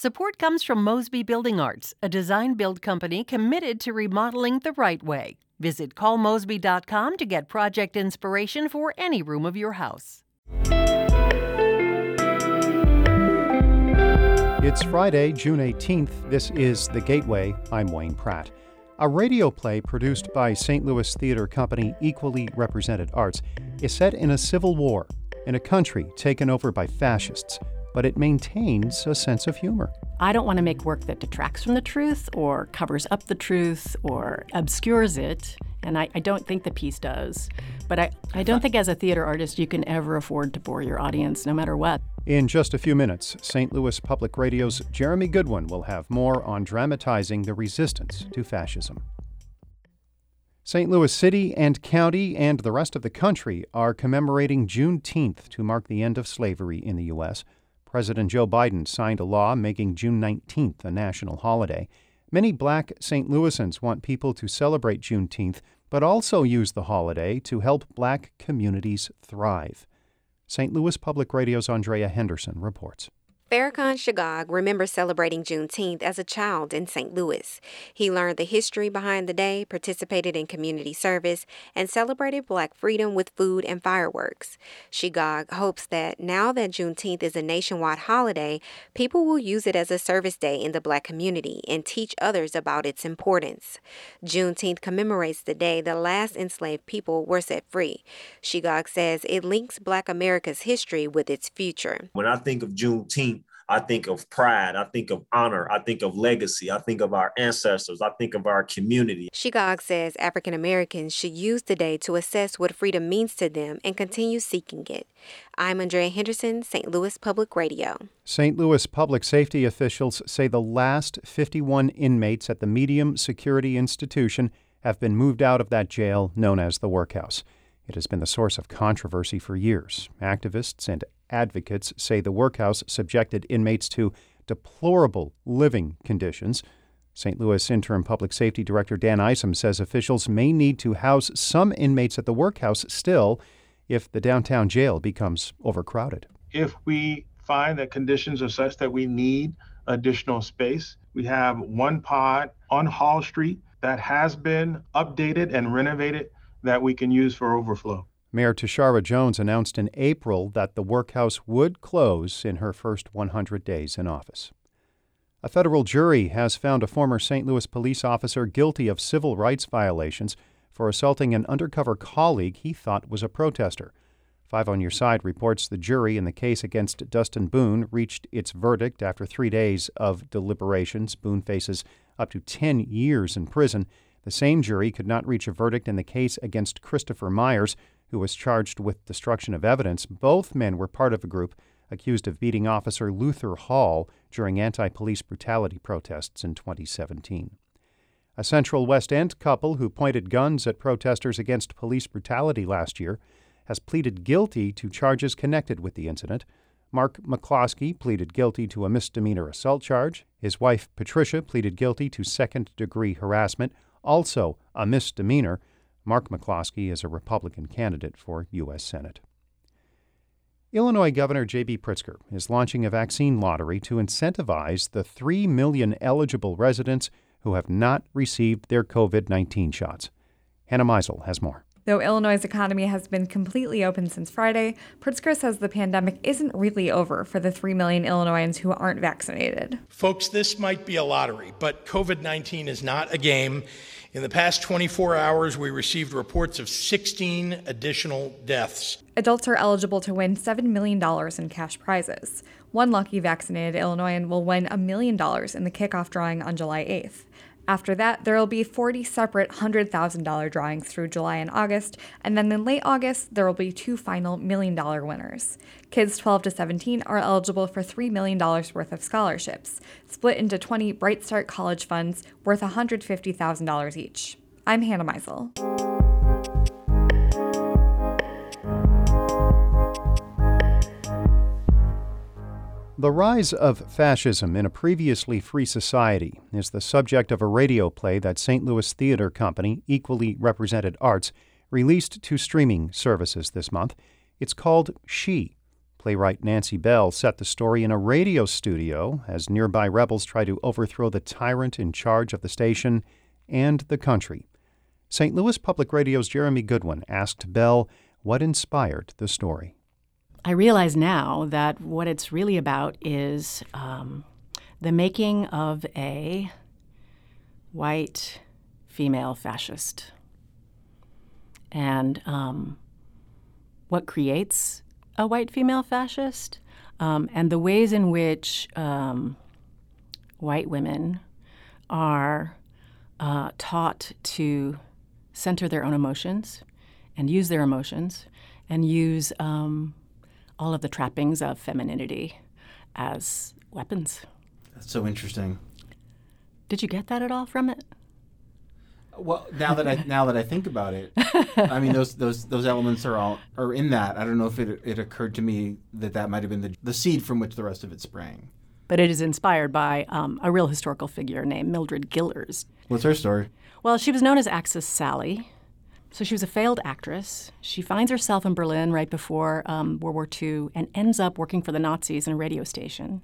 [0.00, 5.02] Support comes from Mosby Building Arts, a design build company committed to remodeling the right
[5.02, 5.38] way.
[5.58, 10.22] Visit callmosby.com to get project inspiration for any room of your house.
[14.62, 16.30] It's Friday, June 18th.
[16.30, 17.56] This is The Gateway.
[17.72, 18.52] I'm Wayne Pratt.
[19.00, 20.86] A radio play produced by St.
[20.86, 23.42] Louis theater company Equally Represented Arts
[23.82, 25.08] is set in a civil war
[25.48, 27.58] in a country taken over by fascists
[27.98, 29.90] but it maintains a sense of humor.
[30.20, 33.34] I don't want to make work that detracts from the truth or covers up the
[33.34, 35.56] truth or obscures it.
[35.82, 37.48] And I, I don't think the piece does.
[37.88, 40.80] But I, I don't think as a theater artist you can ever afford to bore
[40.80, 42.00] your audience, no matter what.
[42.24, 43.72] In just a few minutes, St.
[43.72, 49.02] Louis Public Radio's Jeremy Goodwin will have more on dramatizing the resistance to fascism.
[50.62, 50.88] St.
[50.88, 55.88] Louis City and County and the rest of the country are commemorating Juneteenth to mark
[55.88, 57.42] the end of slavery in the U.S.
[57.88, 61.88] President Joe Biden signed a law making June 19th a national holiday.
[62.30, 63.30] Many black St.
[63.30, 69.10] Louisans want people to celebrate Juneteenth, but also use the holiday to help black communities
[69.22, 69.86] thrive.
[70.46, 70.70] St.
[70.70, 73.08] Louis Public Radio's Andrea Henderson reports.
[73.50, 77.14] Farrakhan Shagag remembers celebrating Juneteenth as a child in St.
[77.14, 77.62] Louis.
[77.94, 83.14] He learned the history behind the day, participated in community service, and celebrated black freedom
[83.14, 84.58] with food and fireworks.
[84.92, 88.60] Shagag hopes that now that Juneteenth is a nationwide holiday,
[88.92, 92.54] people will use it as a service day in the black community and teach others
[92.54, 93.78] about its importance.
[94.22, 98.04] Juneteenth commemorates the day the last enslaved people were set free.
[98.42, 102.10] Shagag says it links black America's history with its future.
[102.12, 103.37] When I think of Juneteenth,
[103.70, 104.76] I think of pride.
[104.76, 105.70] I think of honor.
[105.70, 106.70] I think of legacy.
[106.70, 108.00] I think of our ancestors.
[108.00, 109.28] I think of our community.
[109.34, 113.78] Shigog says African Americans should use the day to assess what freedom means to them
[113.84, 115.06] and continue seeking it.
[115.58, 116.90] I'm Andrea Henderson, St.
[116.90, 117.98] Louis Public Radio.
[118.24, 118.56] St.
[118.56, 124.98] Louis public safety officials say the last 51 inmates at the medium security institution have
[124.98, 127.44] been moved out of that jail known as the workhouse.
[127.88, 130.10] It has been the source of controversy for years.
[130.20, 134.12] Activists and advocates say the workhouse subjected inmates to
[134.46, 136.62] deplorable living conditions.
[137.14, 137.40] St.
[137.40, 142.18] Louis Interim Public Safety Director Dan Isom says officials may need to house some inmates
[142.18, 143.40] at the workhouse still
[143.88, 146.26] if the downtown jail becomes overcrowded.
[146.52, 149.54] If we find that conditions are such that we need
[149.86, 156.28] additional space, we have one pod on Hall Street that has been updated and renovated
[156.62, 158.06] that we can use for overflow.
[158.32, 163.64] Mayor Tishaura Jones announced in April that the workhouse would close in her first 100
[163.64, 164.52] days in office.
[165.42, 167.46] A federal jury has found a former St.
[167.46, 170.36] Louis police officer guilty of civil rights violations
[170.72, 173.92] for assaulting an undercover colleague he thought was a protester.
[174.48, 178.52] Five on Your Side reports the jury in the case against Dustin Boone reached its
[178.52, 181.14] verdict after three days of deliberations.
[181.14, 181.84] Boone faces
[182.18, 183.86] up to 10 years in prison.
[184.24, 187.76] The same jury could not reach a verdict in the case against Christopher Myers,
[188.10, 190.06] who was charged with destruction of evidence.
[190.06, 191.54] Both men were part of a group
[191.90, 197.56] accused of beating Officer Luther Hall during anti police brutality protests in 2017.
[198.36, 203.18] A Central West End couple who pointed guns at protesters against police brutality last year
[203.64, 206.44] has pleaded guilty to charges connected with the incident.
[206.90, 210.24] Mark McCloskey pleaded guilty to a misdemeanor assault charge.
[210.40, 215.60] His wife, Patricia, pleaded guilty to second degree harassment, also a misdemeanor.
[216.04, 218.82] Mark McCloskey is a Republican candidate for U.S.
[218.82, 219.20] Senate.
[220.72, 221.78] Illinois Governor J.B.
[221.78, 227.10] Pritzker is launching a vaccine lottery to incentivize the 3 million eligible residents
[227.40, 230.10] who have not received their COVID 19 shots.
[230.66, 231.64] Hannah Meisel has more.
[231.88, 236.90] Though Illinois' economy has been completely open since Friday, Pritzker says the pandemic isn't really
[236.90, 239.78] over for the 3 million Illinoisans who aren't vaccinated.
[239.88, 243.62] Folks, this might be a lottery, but COVID 19 is not a game.
[244.12, 248.98] In the past 24 hours, we received reports of 16 additional deaths.
[249.16, 251.02] Adults are eligible to win $7 million
[251.38, 252.42] in cash prizes.
[252.70, 256.84] One lucky vaccinated Illinoisan will win a million dollars in the kickoff drawing on July
[256.84, 257.24] 8th.
[257.68, 262.50] After that, there will be 40 separate $100,000 drawings through July and August, and then
[262.50, 265.58] in late August, there will be two final million dollar winners.
[265.90, 270.92] Kids 12 to 17 are eligible for $3 million worth of scholarships, split into 20
[270.92, 274.38] Bright Start College funds worth $150,000 each.
[274.66, 275.87] I'm Hannah Meisel.
[283.00, 287.90] The rise of fascism in a previously free society is the subject of a radio
[287.90, 288.64] play that St.
[288.64, 291.30] Louis theater company, Equally Represented Arts,
[291.70, 293.94] released to streaming services this month.
[294.40, 295.54] It's called She.
[295.98, 300.58] Playwright Nancy Bell set the story in a radio studio as nearby rebels try to
[300.64, 303.04] overthrow the tyrant in charge of the station
[303.48, 304.48] and the country.
[305.08, 305.36] St.
[305.36, 307.88] Louis Public Radio's Jeremy Goodwin asked Bell
[308.22, 309.77] what inspired the story.
[310.44, 314.24] I realize now that what it's really about is um,
[314.80, 316.50] the making of a
[317.72, 318.40] white
[318.86, 320.12] female fascist.
[321.70, 322.78] And um,
[323.88, 324.82] what creates
[325.16, 326.60] a white female fascist,
[327.00, 329.36] um, and the ways in which um,
[330.38, 331.20] white women
[331.90, 332.56] are
[333.20, 334.78] uh, taught to
[335.32, 336.62] center their own emotions
[337.16, 338.26] and use their emotions
[338.68, 339.94] and use um,
[340.58, 342.38] all of the trappings of femininity
[342.96, 344.22] as weapons.
[344.74, 345.58] That's so interesting.
[346.68, 347.84] Did you get that at all from it?
[349.16, 351.12] Well, now that I now that I think about it,
[351.56, 354.16] I mean those those those elements are all are in that.
[354.16, 356.74] I don't know if it it occurred to me that that might have been the
[356.82, 358.48] the seed from which the rest of it sprang.
[358.86, 362.64] But it is inspired by um, a real historical figure named Mildred Gillars.
[362.88, 363.50] What's her story?
[363.82, 365.48] Well, she was known as Axis Sally.
[366.10, 367.52] So she was a failed actress.
[367.60, 371.62] She finds herself in Berlin right before um, World War II and ends up working
[371.62, 373.22] for the Nazis in a radio station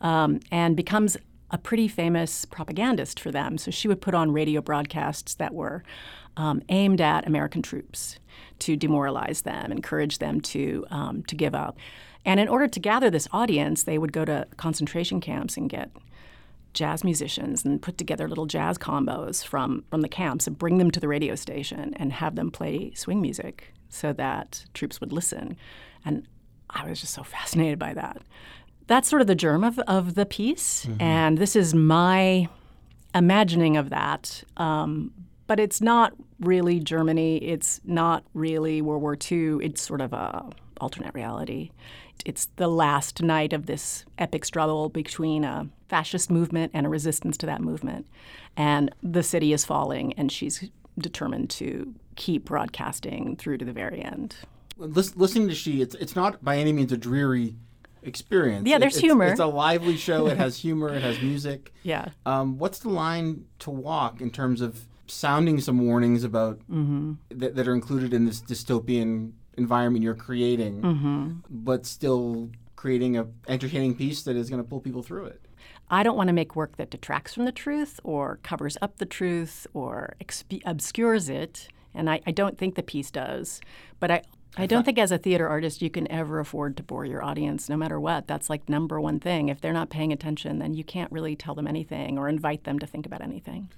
[0.00, 1.16] um, and becomes
[1.50, 3.58] a pretty famous propagandist for them.
[3.58, 5.84] So she would put on radio broadcasts that were
[6.36, 8.18] um, aimed at American troops
[8.60, 11.76] to demoralize them, encourage them to um, to give up.
[12.24, 15.90] And in order to gather this audience, they would go to concentration camps and get
[16.74, 20.90] jazz musicians and put together little jazz combos from from the camps and bring them
[20.90, 25.56] to the radio station and have them play swing music so that troops would listen.
[26.04, 26.26] And
[26.70, 28.22] I was just so fascinated by that
[28.86, 30.86] that's sort of the germ of, of the piece.
[30.86, 31.02] Mm-hmm.
[31.02, 32.48] And this is my
[33.14, 34.42] imagining of that.
[34.56, 35.12] Um,
[35.46, 37.38] but it's not really Germany.
[37.38, 39.64] It's not really World War II.
[39.64, 40.50] It's sort of a
[40.82, 41.70] alternate reality.
[42.26, 47.36] It's the last night of this epic struggle between a fascist movement and a resistance
[47.38, 48.06] to that movement.
[48.56, 50.68] And the city is falling, and she's
[50.98, 54.36] determined to keep broadcasting through to the very end.
[54.76, 57.54] Listening to She, it's, it's not by any means a dreary
[58.02, 58.68] experience.
[58.68, 59.26] Yeah, there's it's, humor.
[59.26, 60.26] It's a lively show.
[60.26, 60.92] It has humor.
[60.92, 61.72] It has music.
[61.82, 62.08] Yeah.
[62.26, 67.12] Um, what's the line to walk in terms of sounding some warnings about mm-hmm.
[67.30, 71.30] that, that are included in this dystopian environment you're creating, mm-hmm.
[71.50, 75.40] but still creating a entertaining piece that is going to pull people through it?
[75.90, 79.06] I don't want to make work that detracts from the truth or covers up the
[79.06, 81.68] truth or exp- obscures it.
[81.94, 83.60] And I, I don't think the piece does.
[84.00, 84.22] But I
[84.56, 87.70] I don't think as a theater artist you can ever afford to bore your audience
[87.70, 88.26] no matter what.
[88.26, 89.48] That's like number one thing.
[89.48, 92.78] If they're not paying attention, then you can't really tell them anything or invite them
[92.80, 93.70] to think about anything.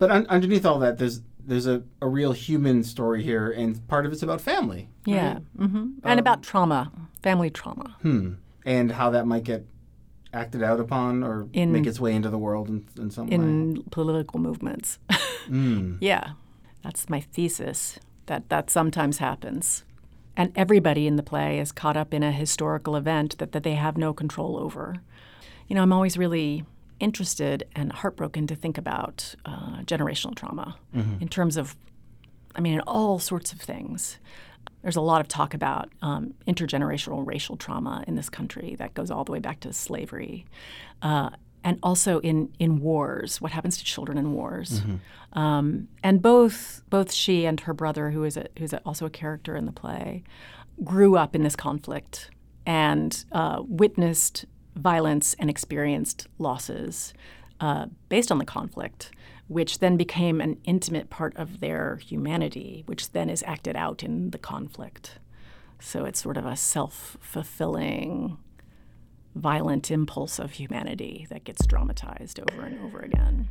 [0.00, 4.06] But un- underneath all that, there's there's a, a real human story here, and part
[4.06, 4.88] of it's about family.
[5.04, 5.56] Yeah, right?
[5.58, 5.76] mm-hmm.
[5.76, 6.90] um, and about trauma,
[7.22, 7.96] family trauma.
[8.02, 8.32] Hmm.
[8.64, 9.66] And how that might get
[10.32, 13.74] acted out upon or in, make its way into the world in, in some in
[13.74, 13.82] way.
[13.90, 14.98] political movements.
[15.48, 15.96] mm.
[16.00, 16.32] Yeah,
[16.82, 18.00] that's my thesis.
[18.26, 19.84] That that sometimes happens
[20.36, 23.74] and everybody in the play is caught up in a historical event that, that they
[23.74, 24.96] have no control over.
[25.68, 26.64] You know, I'm always really
[27.00, 31.20] interested and heartbroken to think about uh, generational trauma mm-hmm.
[31.20, 31.76] in terms of,
[32.54, 34.18] I mean, in all sorts of things.
[34.82, 39.10] There's a lot of talk about um, intergenerational racial trauma in this country that goes
[39.10, 40.46] all the way back to slavery.
[41.02, 41.30] Uh,
[41.62, 44.80] and also in, in wars, what happens to children in wars.
[44.80, 45.38] Mm-hmm.
[45.38, 49.10] Um, and both both she and her brother, who is a, who's a, also a
[49.10, 50.22] character in the play,
[50.82, 52.30] grew up in this conflict
[52.66, 57.12] and uh, witnessed violence and experienced losses
[57.60, 59.10] uh, based on the conflict,
[59.48, 64.30] which then became an intimate part of their humanity, which then is acted out in
[64.30, 65.18] the conflict.
[65.78, 68.38] So it's sort of a self fulfilling
[69.34, 73.48] violent impulse of humanity that gets dramatized over and over again.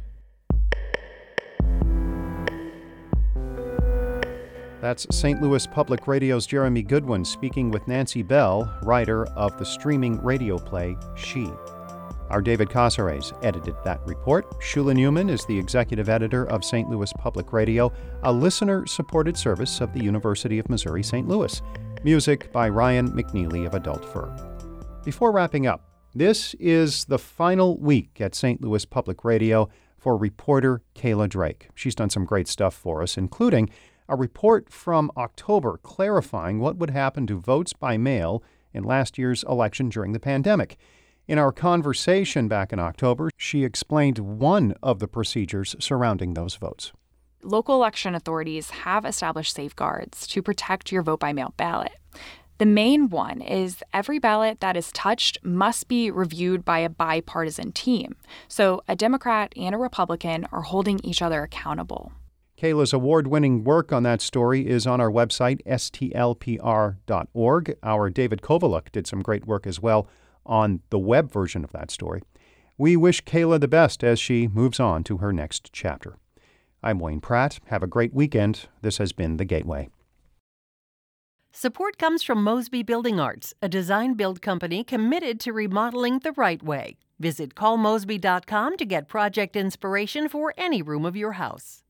[4.81, 5.41] That's St.
[5.41, 10.95] Louis Public Radio's Jeremy Goodwin speaking with Nancy Bell, writer of the streaming radio play
[11.17, 11.51] She.
[12.29, 14.49] Our David Cazares edited that report.
[14.61, 16.89] Shula Neuman is the executive editor of St.
[16.89, 17.91] Louis Public Radio,
[18.23, 21.27] a listener supported service of the University of Missouri St.
[21.27, 21.61] Louis.
[22.05, 24.33] Music by Ryan McNeely of Adult Fur.
[25.03, 28.61] Before wrapping up, this is the final week at St.
[28.61, 29.67] Louis Public Radio
[29.97, 31.67] for reporter Kayla Drake.
[31.75, 33.69] She's done some great stuff for us, including
[34.09, 39.43] a report from October clarifying what would happen to votes by mail in last year's
[39.43, 40.77] election during the pandemic.
[41.27, 46.91] In our conversation back in October, she explained one of the procedures surrounding those votes.
[47.43, 51.93] Local election authorities have established safeguards to protect your vote by mail ballot.
[52.57, 57.71] The main one is every ballot that is touched must be reviewed by a bipartisan
[57.71, 58.17] team.
[58.49, 62.11] So a Democrat and a Republican are holding each other accountable.
[62.59, 66.97] Kayla's award winning work on that story is on our website, stlpr.org.
[67.81, 70.09] Our David Kovaluk did some great work as well
[70.45, 72.21] on the web version of that story.
[72.77, 76.17] We wish Kayla the best as she moves on to her next chapter.
[76.83, 77.59] I'm Wayne Pratt.
[77.67, 78.67] Have a great weekend.
[78.81, 79.87] This has been The Gateway.
[81.53, 86.61] Support comes from Mosby Building Arts, a design build company committed to remodeling the right
[86.61, 86.97] way.
[87.19, 91.83] Visit callmosby.com to get project inspiration for any room of your house.